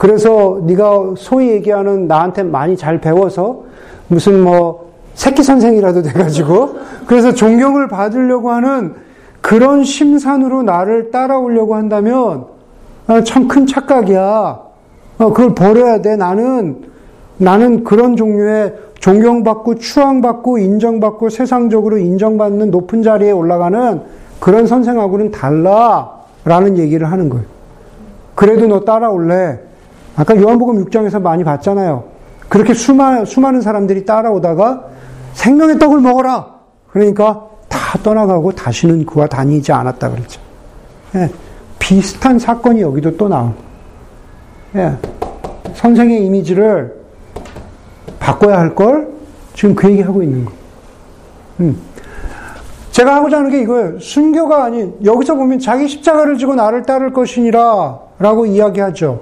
[0.00, 3.64] 그래서 네가 소위 얘기하는 나한테 많이 잘 배워서
[4.08, 8.94] 무슨 뭐 새끼 선생이라도 돼가지고 그래서 존경을 받으려고 하는
[9.42, 12.46] 그런 심산으로 나를 따라오려고 한다면
[13.08, 14.60] 아, 참큰 착각이야.
[15.18, 16.16] 어, 그걸 버려야 돼.
[16.16, 16.80] 나는
[17.36, 24.00] 나는 그런 종류의 존경받고 추앙받고 인정받고 세상적으로 인정받는 높은 자리에 올라가는
[24.40, 27.44] 그런 선생하고는 달라라는 얘기를 하는 거예요.
[28.34, 29.68] 그래도 너 따라올래?
[30.16, 32.04] 아까 요한복음 6장에서 많이 봤잖아요.
[32.48, 34.84] 그렇게 수많, 수많은 사람들이 따라오다가
[35.34, 36.46] 생명의 떡을 먹어라!
[36.90, 40.40] 그러니까 다 떠나가고 다시는 그와 다니지 않았다 그랬죠.
[41.14, 41.30] 예,
[41.78, 43.54] 비슷한 사건이 여기도 또 나온
[44.74, 44.92] 예,
[45.74, 46.94] 선생의 이미지를
[48.18, 49.08] 바꿔야 할 걸
[49.54, 50.52] 지금 그 얘기하고 있는 거.
[51.60, 51.80] 음.
[52.90, 54.00] 제가 하고자 하는 게 이거예요.
[54.00, 59.20] 순교가 아닌, 여기서 보면 자기 십자가를 지고 나를 따를 것이니라 라고 이야기하죠.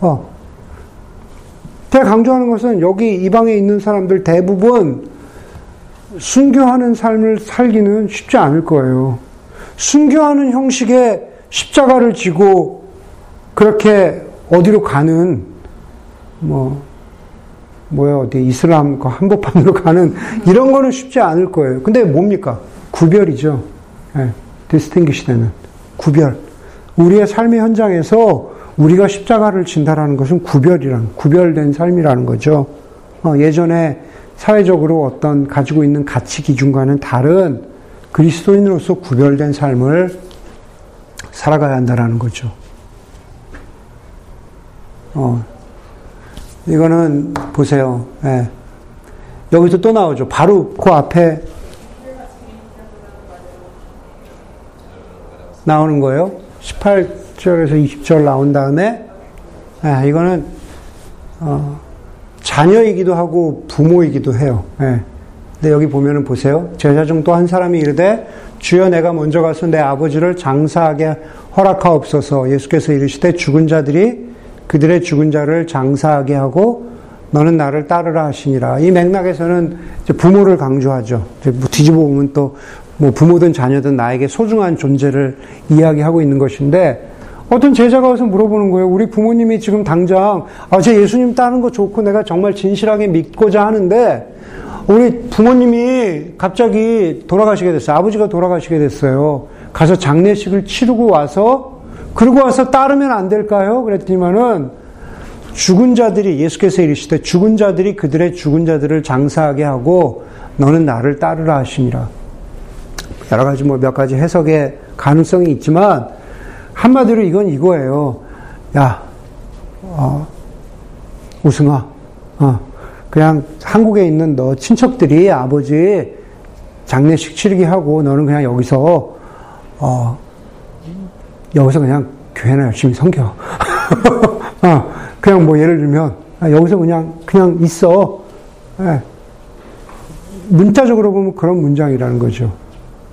[0.00, 0.28] 어.
[1.90, 5.08] 제가 강조하는 것은 여기 이 방에 있는 사람들 대부분
[6.18, 9.18] 순교하는 삶을 살기는 쉽지 않을 거예요.
[9.76, 12.84] 순교하는 형식의 십자가를 지고
[13.54, 15.44] 그렇게 어디로 가는
[16.40, 16.82] 뭐
[17.88, 20.14] 뭐야 어디 이슬람 그 한복판으로 가는
[20.46, 21.82] 이런 거는 쉽지 않을 거예요.
[21.82, 22.60] 근데 뭡니까?
[22.90, 23.62] 구별이죠.
[24.14, 24.30] 네,
[24.68, 25.50] 디스팅기시 되는
[25.96, 26.36] 구별.
[26.96, 32.66] 우리의 삶의 현장에서 우리가 십자가를 진다라는 것은 구별이란 구별된 삶이라는 거죠.
[33.22, 34.02] 어, 예전에
[34.36, 37.64] 사회적으로 어떤 가지고 있는 가치 기준과는 다른
[38.12, 40.20] 그리스도인으로서 구별된 삶을
[41.32, 42.52] 살아가야 한다라는 거죠.
[45.14, 45.42] 어,
[46.66, 48.06] 이거는 보세요.
[48.24, 48.48] 예.
[49.52, 50.28] 여기서 또 나오죠.
[50.28, 51.40] 바로 그 앞에
[55.64, 56.32] 나오는 거예요.
[56.60, 59.04] 18 절에서 20절 나온 다음에
[59.84, 60.44] 예, 이거는
[61.40, 61.78] 어,
[62.42, 64.64] 자녀이기도 하고 부모이기도 해요.
[64.80, 65.00] 예.
[65.60, 66.70] 근데 여기 보면은 보세요.
[66.76, 68.26] 제자 중 또 한 사람이 이르되
[68.58, 71.16] 주여 내가 먼저 가서 내 아버지를 장사하게
[71.56, 74.26] 허락하옵소서 예수께서 이르시되 죽은 자들이
[74.66, 76.86] 그들의 죽은 자를 장사하게 하고
[77.30, 78.78] 너는 나를 따르라 하시니라.
[78.80, 79.78] 이 맥락에서는
[80.16, 81.24] 부모를 강조하죠.
[81.44, 82.56] 뭐 뒤집어 보면 또
[82.98, 85.36] 뭐 부모든 자녀든 나에게 소중한 존재를
[85.68, 87.10] 이야기하고 있는 것인데
[87.48, 88.88] 어떤 제자가 와서 물어보는 거예요.
[88.88, 94.34] 우리 부모님이 지금 당장, 아, 제 예수님 따는 거 좋고 내가 정말 진실하게 믿고자 하는데,
[94.88, 97.96] 우리 부모님이 갑자기 돌아가시게 됐어요.
[97.96, 99.46] 아버지가 돌아가시게 됐어요.
[99.72, 101.82] 가서 장례식을 치르고 와서,
[102.14, 103.82] 그러고 와서 따르면 안 될까요?
[103.84, 104.70] 그랬더니만은,
[105.52, 110.24] 죽은 자들이, 예수께서 이르시되, 죽은 자들이 그들의 죽은 자들을 장사하게 하고,
[110.56, 112.08] 너는 나를 따르라 하시니라.
[113.32, 116.08] 여러 가지 뭐 몇 가지 해석의 가능성이 있지만
[116.76, 118.20] 한마디로 이건 이거예요.
[118.76, 119.02] 야,
[119.82, 120.26] 어,
[121.42, 121.86] 우승아,
[122.38, 122.60] 어,
[123.08, 126.14] 그냥 한국에 있는 너 친척들이 아버지
[126.84, 129.16] 장례식 치르게 하고 너는 그냥 여기서
[129.78, 130.18] 어,
[131.54, 133.22] 여기서 그냥 교회나 열심히 섬겨.
[134.62, 138.22] 어, 그냥 뭐 예를 들면 아, 여기서 그냥 그냥 있어.
[138.80, 139.00] 예.
[140.48, 142.52] 문자적으로 보면 그런 문장이라는 거죠.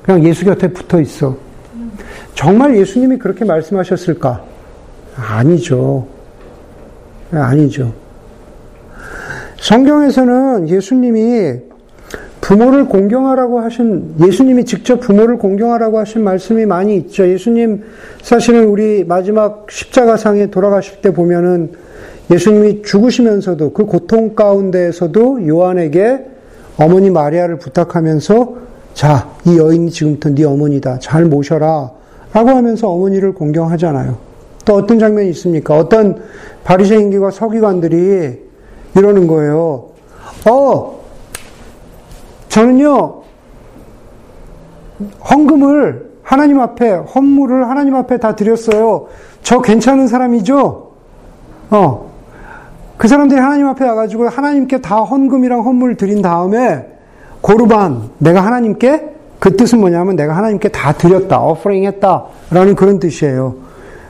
[0.04, 1.36] 그냥 예수 곁에 붙어 있어.
[2.36, 4.44] 정말 예수님이 그렇게 말씀하셨을까?
[5.16, 6.08] 아니죠.
[7.32, 7.94] 아니죠.
[9.60, 11.62] 성경에서는 예수님이
[12.42, 17.26] 부모를 공경하라고 하신, 예수님이 직접 부모를 공경하라고 하신 말씀이 많이 있죠.
[17.26, 17.84] 예수님,
[18.22, 21.72] 사실은 우리 마지막 십자가상에 돌아가실 때 보면은
[22.30, 26.26] 예수님이 죽으시면서도 그 고통 가운데에서도 요한에게
[26.76, 28.56] 어머니 마리아를 부탁하면서
[28.94, 31.00] 자, 이 여인이 지금부터 네 어머니다.
[31.00, 31.92] 잘 모셔라.
[32.34, 34.18] 라고 하면서 어머니를 공경하잖아요.
[34.66, 35.78] 또 어떤 장면이 있습니까?
[35.78, 36.22] 어떤
[36.64, 38.42] 바리새인과 서기관들이
[38.96, 39.90] 이러는 거예요.
[40.50, 41.00] 어,
[42.50, 43.22] 저는요,
[45.30, 49.08] 헌금을 하나님 앞에, 헌물을 하나님 앞에 다 드렸어요.
[49.42, 50.92] 저 괜찮은 사람이죠?
[51.70, 52.14] 어.
[52.98, 56.88] 그 사람들이 하나님 앞에 와가지고 하나님께 다 헌금이랑 헌물을 드린 다음에
[57.42, 59.13] 고르반, 내가 하나님께
[59.44, 63.56] 그 뜻은 뭐냐면 내가 하나님께 다 드렸다, 어퍼링 했다, 라는 그런 뜻이에요.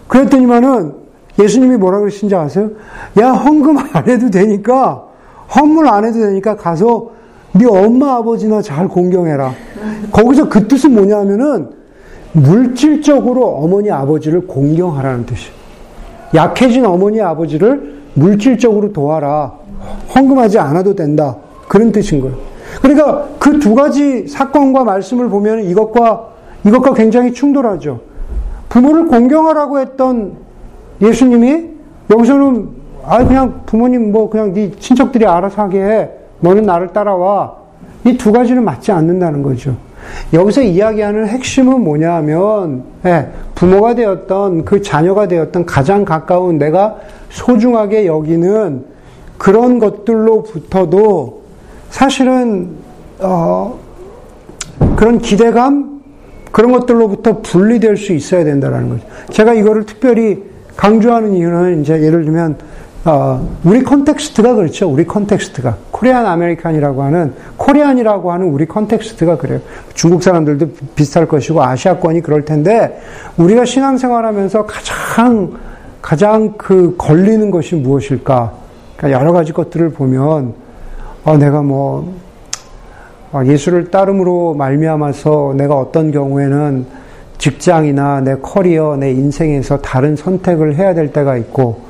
[0.07, 0.93] 그랬더니만은
[1.39, 2.69] 예수님이 뭐라 그러신지 아세요?
[3.19, 5.05] 야, 헌금 안 해도 되니까,
[5.55, 7.09] 헌물 안 해도 되니까 가서
[7.53, 9.53] 네 엄마 아버지나 잘 공경해라.
[10.11, 11.69] 거기서 그 뜻은 뭐냐면은
[12.33, 15.55] 물질적으로 어머니 아버지를 공경하라는 뜻이에요.
[16.35, 19.51] 약해진 어머니 아버지를 물질적으로 도와라.
[20.13, 21.37] 헌금하지 않아도 된다.
[21.67, 22.52] 그런 뜻인 거예요.
[22.81, 26.29] 그러니까 그 두 가지 사건과 말씀을 보면 이것과
[26.65, 27.99] 이것과 굉장히 충돌하죠.
[28.69, 30.33] 부모를 공경하라고 했던
[31.01, 31.69] 예수님이
[32.09, 32.69] 여기서는
[33.05, 36.09] 아 그냥 부모님 뭐 그냥 네 친척들이 알아서 하게 해.
[36.39, 37.55] 너는 나를 따라와.
[38.05, 39.75] 이 두 가지는 맞지 않는다는 거죠.
[40.33, 46.97] 여기서 이야기하는 핵심은 뭐냐 하면, 예, 부모가 되었던 그 자녀가 되었던 가장 가까운 내가
[47.29, 48.83] 소중하게 여기는
[49.37, 51.42] 그런 것들로부터도
[51.93, 52.71] 사실은,
[53.19, 53.77] 어,
[54.95, 56.01] 그런 기대감,
[56.51, 59.03] 그런 것들로부터 분리될 수 있어야 된다는 거죠.
[59.29, 60.43] 제가 이거를 특별히
[60.75, 62.57] 강조하는 이유는 이제 예를 들면
[63.05, 64.89] 어, 우리 context가 그렇죠.
[64.89, 69.59] 우리 컨텍스트가 코리안 아메리칸이라고 하는 코리안이라고 하는 우리 컨텍스트가 그래요.
[69.93, 72.99] 중국 사람들도 비슷할 것이고 아시아권이 그럴 텐데
[73.37, 75.51] 우리가 신앙생활하면서 가장
[76.01, 78.51] 가장 그 걸리는 것이 무엇일까?
[78.97, 80.62] 그러니까 여러 가지 것들을 보면
[81.25, 82.13] 어, 내가 뭐
[83.31, 86.85] 어, 예수를 따름으로 말미암아서 내가 어떤 경우에는
[87.37, 91.81] 직장이나 내 커리어, 내 인생에서 다른 선택을 해야 될 때가 있고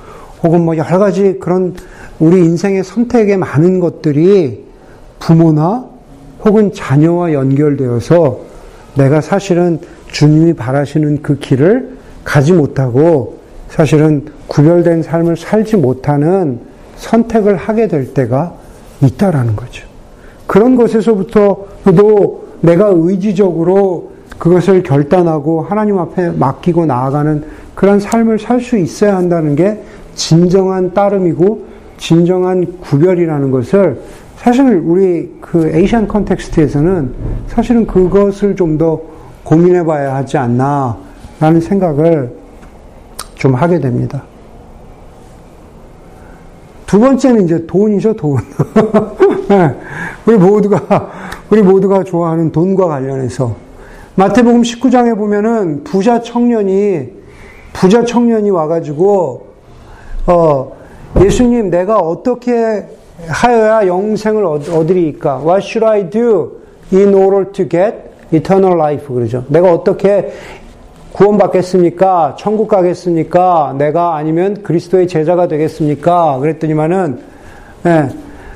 [0.44, 1.76] 혹은 뭐 여러 가지 그런
[2.20, 4.66] 우리 인생의 선택에 많은 것들이
[5.20, 5.86] 부모나
[6.46, 8.40] 혹은 자녀와 연결되어서
[8.96, 9.80] 내가 사실은
[10.12, 16.60] 주님이 바라시는 그 길을 가지 못하고 사실은 구별된 삶을 살지 못하는
[16.98, 18.63] 선택을 하게 될 때가
[19.06, 19.88] 있다라는 거죠.
[20.48, 27.44] 그런 것에서부터도 내가 의지적으로 그것을 결단하고 하나님 앞에 맡기고 나아가는
[27.76, 29.82] 그런 삶을 살 수 있어야 한다는 게
[30.16, 31.66] 진정한 따름이고
[31.98, 34.02] 진정한 구별이라는 것을
[34.38, 37.14] 사실 우리 그 에이시안 컨텍스트에서는
[37.48, 39.14] 사실은 그것을 좀 더
[39.44, 42.34] 고민해 봐야 하지 않나라는 생각을
[43.36, 44.24] 좀 하게 됩니다.
[46.94, 48.38] 두 번째는 이제 돈이죠, 돈.
[49.50, 49.76] 네,
[50.28, 51.10] 우리 모두가,
[51.50, 53.56] 우리 모두가 좋아하는 돈과 관련해서.
[54.14, 57.10] 마태복음 19장에 보면은 부자 청년이,
[57.74, 59.48] 부자 청년이 와가지고,
[60.28, 60.72] 어,
[61.20, 62.86] 예수님, 내가 어떻게
[63.28, 65.42] 하여야 영생을 얻으리까?
[65.44, 66.60] What should I do
[66.94, 67.96] in order to get
[68.32, 69.08] eternal life?
[69.12, 69.46] 그러죠.
[69.48, 70.32] 내가 어떻게
[71.14, 72.36] 구원받겠습니까?
[72.38, 73.76] 천국 가겠습니까?
[73.78, 76.40] 내가 아니면 그리스도의 제자가 되겠습니까?
[76.40, 77.20] 그랬더니만은,
[77.86, 78.10] 예,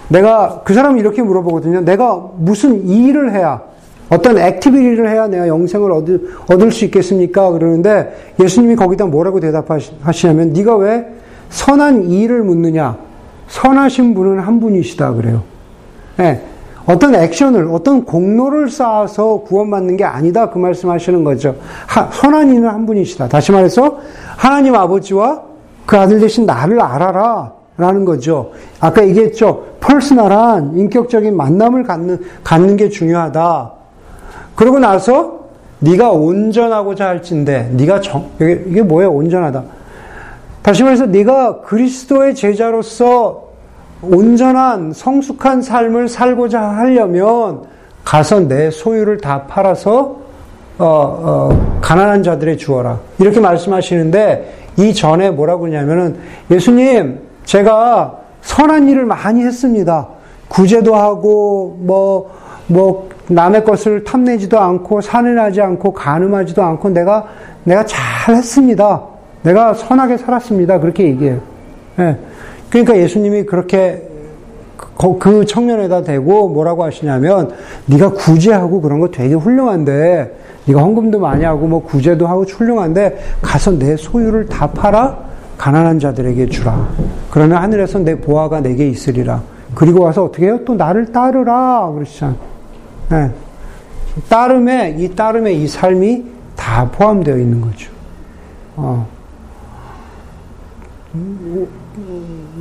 [0.10, 1.82] 내가, 그 사람이 이렇게 물어보거든요.
[1.82, 3.62] 내가 무슨 일을 해야,
[4.10, 7.52] 어떤 activity를 해야 내가 영생을 얻을, 얻을 수 있겠습니까?
[7.52, 11.06] 그러는데 예수님이 거기다 뭐라고 대답하시냐면, 네가 왜
[11.50, 12.98] 선한 이를 묻느냐?
[13.48, 15.43] 선하신 분은 한 분이시다 그래요.
[16.17, 16.41] 네.
[16.88, 20.50] 어떤 액션을, 어떤 공로를 쌓아서 구원받는 게 아니다.
[20.50, 21.56] 그 말씀 하시는 거죠.
[21.86, 23.28] 하, 선한 이는 한 분이시다.
[23.28, 24.00] 다시 말해서,
[24.38, 25.43] 하나님 아버지와
[25.86, 27.58] 그 아들 대신 나를 알아라.
[27.78, 28.54] 라는 거죠.
[28.80, 29.65] 아까 얘기했죠.
[29.80, 33.71] personal한 인격적인 만남을 갖는, 갖는 게 중요하다.
[34.56, 35.41] 그러고 나서
[35.80, 39.12] 네가 온전하고자 할진데 네가 정 이게, 이게 뭐예요?
[39.12, 39.63] 온전하다.
[40.63, 43.47] 다시 말해서 네가 그리스도의 제자로서
[44.02, 47.64] 온전한 성숙한 삶을 살고자 하려면
[48.04, 50.18] 가서 내 소유를 다 팔아서
[50.80, 56.18] 어, 어, 가난한 자들에 주어라 이렇게 말씀하시는데 이 전에 뭐라고 그러냐면은
[56.52, 60.08] 예수님 제가 선한 일을 많이 했습니다.
[60.48, 62.32] 구제도 하고 뭐뭐
[62.68, 67.26] 뭐 남의 것을 탐내지도 않고 산을하지 않고 간음하지도 않고 내가
[67.64, 69.02] 내가 잘했습니다.
[69.44, 70.80] 내가 선하게 살았습니다.
[70.80, 71.40] 그렇게 얘기해요.
[72.00, 72.18] 예.
[72.70, 74.08] 그러니까 예수님이 그렇게
[75.20, 77.52] 그 청년에다 대고 뭐라고 하시냐면
[77.86, 83.72] 네가 구제하고 그런 거 되게 훌륭한데 네가 헌금도 많이 하고 뭐 구제도 하고 훌륭한데 가서
[83.78, 85.28] 내 소유를 다 팔아
[85.58, 86.88] 가난한 자들에게 주라.
[87.32, 89.42] 그러면 하늘에서 내 보화가 내게 있으리라.
[89.74, 90.60] 그리고 와서 어떻게 해요?
[90.66, 92.36] 또 나를 따르라 그러시잖아.
[93.10, 93.32] 네.
[94.30, 96.26] 따름에 이 따름에 이 삶이
[96.56, 97.92] 다 포함되어 있는 거죠.
[98.76, 99.08] 어.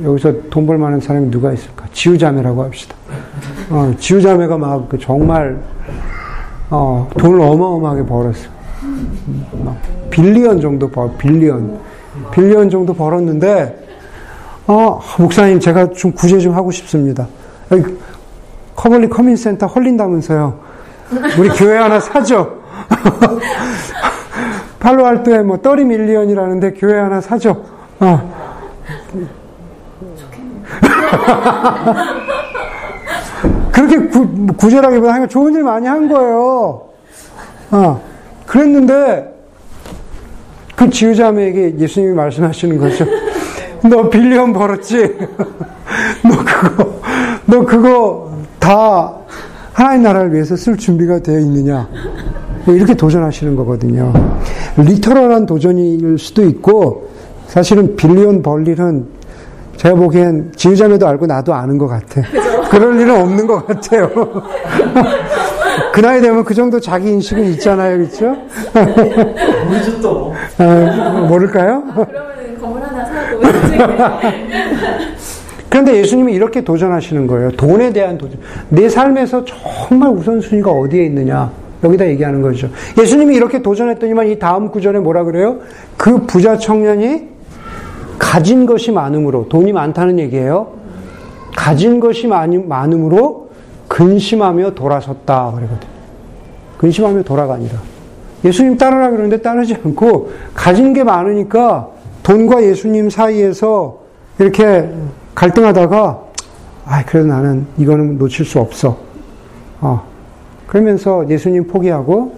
[0.03, 1.85] 여기서 돈 벌 만한 사람이 누가 있을까?
[1.93, 2.95] 지우자매라고 합시다.
[3.69, 5.57] 어, 지우자매가 막그 정말
[6.69, 8.49] 어, 돈을 어마어마하게 벌었어.
[9.63, 9.77] 막
[10.09, 11.79] 빌리언 정도 벌, 빌리언,
[12.33, 13.87] 빌리언 정도 벌었는데,
[14.67, 17.27] 어, 목사님 제가 좀 구제 좀 하고 싶습니다.
[18.75, 20.59] 커벌리 커민센터 헐린다면서요.
[21.39, 22.57] 우리 교회 하나 사죠.
[24.79, 27.63] 팔로알토에 뭐 떨이 밀리언이라는데 교회 하나 사죠.
[27.99, 28.37] 어.
[33.71, 36.81] 그렇게 구, 구제라기보다 하니까 좋은 일 많이 한 거예요.
[37.71, 38.01] 어.
[38.45, 39.33] 그랬는데
[40.75, 43.05] 그 지우자매에게 예수님이 말씀하시는 거죠.
[43.89, 45.17] 너 빌리언 벌었지?
[46.23, 46.99] 너 그거,
[47.45, 49.13] 너 그거 다
[49.73, 51.87] 하나님 나라를 위해서 쓸 준비가 되어 있느냐?
[52.65, 54.13] 뭐 이렇게 도전하시는 거거든요.
[54.77, 57.09] 리터럴한 도전일 수도 있고,
[57.47, 59.07] 사실은 빌리언 벌 일은
[59.77, 62.21] 제가 보기엔 지휘자매도 알고 나도 아는 것 같아.
[62.69, 64.09] 그럴 일은 없는 것 같아요.
[65.93, 68.35] 그 나이 되면 그 정도 자기 인식은 있잖아요, 그렇죠?
[69.65, 70.33] 모르죠 또.
[70.57, 71.83] 아, 모를까요?
[71.89, 73.39] 아, 그러면 건물 하나 사고
[75.69, 77.51] 그런데 예수님이 이렇게 도전하시는 거예요.
[77.51, 78.39] 돈에 대한 도전.
[78.69, 81.51] 내 삶에서 정말 우선순위가 어디에 있느냐.
[81.83, 82.69] 여기다 얘기하는 거죠.
[82.97, 85.57] 예수님이 이렇게 도전했더니만 이 다음 구절에 뭐라 그래요?
[85.95, 87.36] 그 부자 청년이
[88.17, 90.73] 가진 것이 많음으로, 돈이 많다는 얘기예요.
[91.55, 93.49] 가진 것이 많, 많음으로
[93.87, 95.51] 근심하며 돌아섰다.
[95.55, 95.87] 그러거든.
[96.77, 97.75] 근심하며 돌아가니라.
[98.45, 101.89] 예수님 따르라 그러는데 따르지 않고 가진 게 많으니까
[102.23, 103.99] 돈과 예수님 사이에서
[104.39, 104.93] 이렇게
[105.33, 106.23] 갈등하다가
[106.85, 108.97] 아, 그래도 나는 이거는 놓칠 수 없어.
[109.81, 110.03] 어.
[110.67, 112.37] 그러면서 예수님 포기하고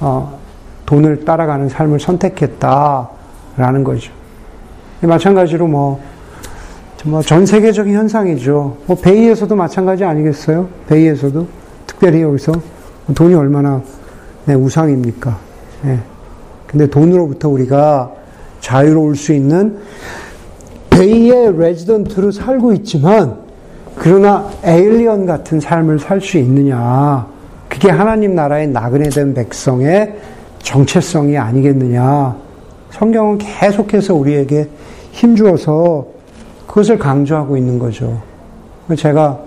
[0.00, 0.38] 어,
[0.86, 4.12] 돈을 따라가는 삶을 선택했다라는 거죠.
[5.06, 6.00] 마찬가지로 뭐,
[7.24, 8.76] 전 세계적인 현상이죠.
[8.86, 10.68] 뭐, 베이에서도 마찬가지 아니겠어요?
[10.88, 11.46] 베이에서도.
[11.86, 12.52] 특별히 여기서
[13.14, 13.80] 돈이 얼마나
[14.44, 15.36] 네, 우상입니까?
[15.82, 15.98] 네.
[16.66, 18.10] 근데 돈으로부터 우리가
[18.60, 19.78] 자유로울 수 있는
[20.90, 23.38] 베이의 레지던트로 살고 있지만,
[23.96, 27.26] 그러나 에일리언 같은 삶을 살 수 있느냐.
[27.68, 30.14] 그게 하나님 나라의 나그네 된 백성의
[30.58, 32.36] 정체성이 아니겠느냐.
[32.90, 34.68] 성경은 계속해서 우리에게
[35.12, 36.06] 힘주어서
[36.66, 38.20] 그것을 강조하고 있는 거죠.
[38.96, 39.38] 제가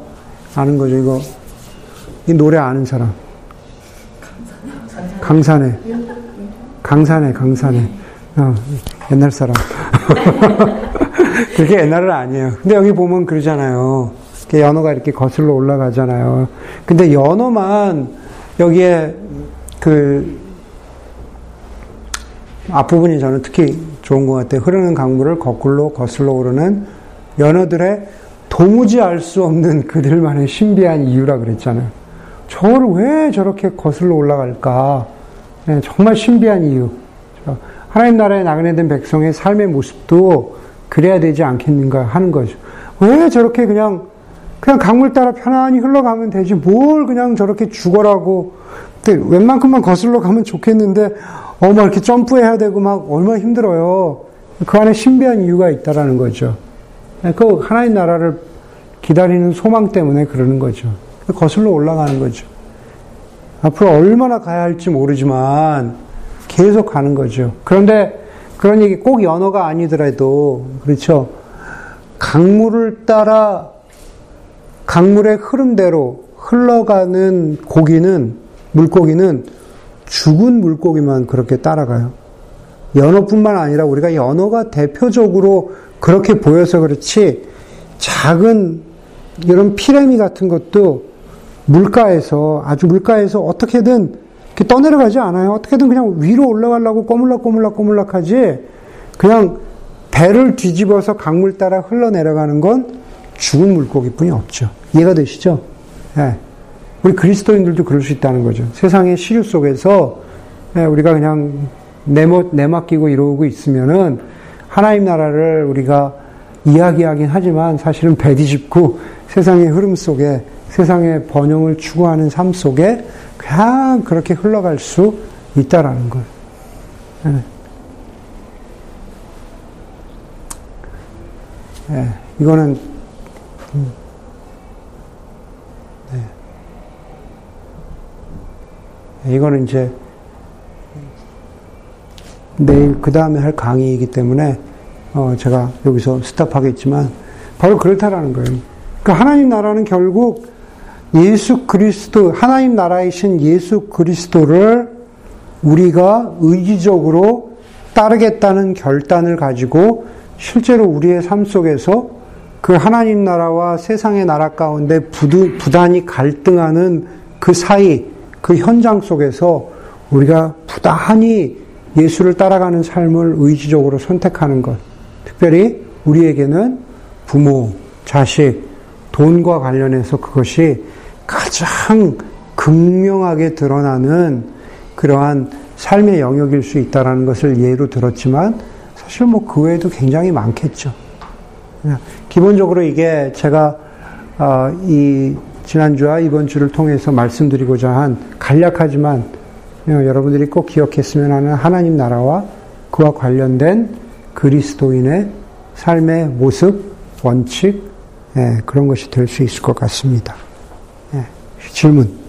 [0.55, 0.97] 아는 거죠.
[0.97, 1.21] 이거
[2.27, 3.13] 이 노래 아는 사람.
[5.21, 5.77] 강산에.
[6.81, 7.89] 강산에, 강산에.
[8.35, 8.53] 어,
[9.11, 9.55] 옛날 사람.
[11.55, 12.51] 그게 옛날은 아니에요.
[12.61, 14.11] 근데 여기 보면 그러잖아요.
[14.59, 16.47] 연어가 이렇게 거슬러 올라가잖아요.
[16.85, 18.07] 근데 연어만
[18.59, 19.15] 여기에
[19.79, 20.39] 그
[22.69, 23.81] 앞부분이 저는 특히
[24.13, 24.61] 좋은 것 같아요.
[24.61, 26.85] 흐르는 강물을 거꾸로 거슬러 오르는
[27.39, 28.07] 연어들의
[28.47, 31.87] 도무지 알 수 없는 그들만의 신비한 이유라 그랬잖아요.
[32.47, 35.07] 저를 왜 저렇게 거슬러 올라갈까?
[35.65, 36.89] 네, 정말 신비한 이유.
[37.89, 40.57] 하나님 나라에 나그네 된 백성의 삶의 모습도
[40.89, 42.55] 그래야 되지 않겠는가 하는 거죠.
[42.99, 44.03] 왜 저렇게 그냥
[44.59, 48.53] 그냥 강물 따라 편안히 흘러가면 되지 뭘 그냥 저렇게 죽어라고
[49.07, 51.09] 웬만큼만 거슬러 가면 좋겠는데
[51.59, 54.21] 어막 이렇게 점프해야 되고 막 얼마나 힘들어요.
[54.65, 56.57] 그 안에 신비한 이유가 있다라는 거죠.
[57.35, 58.39] 그 하나님 나라를
[59.01, 60.89] 기다리는 소망 때문에 그러는 거죠.
[61.35, 62.45] 거슬러 올라가는 거죠.
[63.61, 65.95] 앞으로 얼마나 가야 할지 모르지만
[66.47, 67.53] 계속 가는 거죠.
[67.63, 68.21] 그런데
[68.57, 71.29] 그런 얘기 꼭 연어가 아니더라도 그렇죠.
[72.19, 73.69] 강물을 따라
[74.85, 78.35] 강물의 흐름대로 흘러가는 고기는
[78.73, 79.45] 물고기는
[80.13, 82.11] 죽은 물고기만 그렇게 따라가요.
[82.95, 87.41] 연어뿐만 아니라 우리가 연어가 대표적으로 그렇게 보여서 그렇지
[87.97, 88.81] 작은
[89.45, 91.05] 이런 피레미 같은 것도
[91.65, 94.19] 물가에서 아주 물가에서 어떻게든
[94.67, 95.53] 떠내려가지 않아요.
[95.53, 98.59] 어떻게든 그냥 위로 올라가려고 꼬물락꼬물락 꼬물락 하지
[99.17, 99.57] 그냥
[100.11, 102.99] 배를 뒤집어서 강물 따라 흘러내려가는 건
[103.37, 104.69] 죽은 물고기뿐이 없죠.
[104.93, 105.61] 이해가 되시죠?
[106.15, 106.37] 네.
[107.03, 108.65] 우리 그리스도인들도 그럴 수 있다는 거죠.
[108.73, 110.21] 세상의 시류 속에서
[110.73, 111.67] 네, 우리가 그냥
[112.05, 114.19] 내모, 내맡기고 이러고 있으면은
[114.67, 116.13] 하나님 나라를 우리가
[116.65, 123.05] 이야기하긴 하지만 사실은 배 뒤집고 세상의 흐름 속에 세상의 번영을 추구하는 삶 속에
[123.37, 125.13] 그냥 그렇게 흘러갈 수
[125.55, 126.21] 있다라는 걸.
[127.23, 127.43] 네.
[131.89, 132.09] 네.
[132.39, 132.79] 이거는
[133.75, 134.02] 음.
[139.27, 139.91] 이거는 이제
[142.57, 144.59] 내일 그 다음에 할 강의이기 때문에
[145.13, 147.09] 어 제가 여기서 스탑하겠지만
[147.57, 148.57] 바로 그렇다라는 거예요.
[149.03, 150.45] 그 하나님 나라는 결국
[151.15, 154.89] 예수 그리스도 하나님 나라이신 예수 그리스도를
[155.61, 157.53] 우리가 의지적으로
[157.93, 160.05] 따르겠다는 결단을 가지고
[160.37, 162.09] 실제로 우리의 삶 속에서
[162.61, 167.05] 그 하나님 나라와 세상의 나라 가운데 부단히 갈등하는
[167.39, 168.05] 그 사이,
[168.43, 169.69] 그 현장 속에서
[170.11, 171.55] 우리가 부단히
[171.95, 174.75] 예수를 따라가는 삶을 의지적으로 선택하는 것.
[175.23, 176.77] 특별히 우리에게는
[177.25, 177.71] 부모,
[178.03, 178.67] 자식,
[179.13, 180.83] 돈과 관련해서 그것이
[181.25, 182.17] 가장
[182.55, 184.43] 극명하게 드러나는
[184.95, 188.59] 그러한 삶의 영역일 수 있다라는 것을 예로 들었지만
[188.95, 190.91] 사실 뭐 그 외에도 굉장히 많겠죠.
[192.27, 193.77] 기본적으로 이게 제가
[194.37, 195.33] 어, 이
[195.65, 199.23] 지난주와 이번 주를 통해서 말씀드리고자 한 간략하지만
[199.87, 202.45] 여러분들이 꼭 기억했으면 하는 하나님 나라와
[202.91, 203.89] 그와 관련된
[204.33, 205.29] 그리스도인의
[205.75, 206.93] 삶의 모습,
[207.23, 207.91] 원칙,
[208.37, 210.35] 예, 그런 것이 될 수 있을 것 같습니다.
[211.13, 211.25] 예,
[211.71, 212.22] 질문.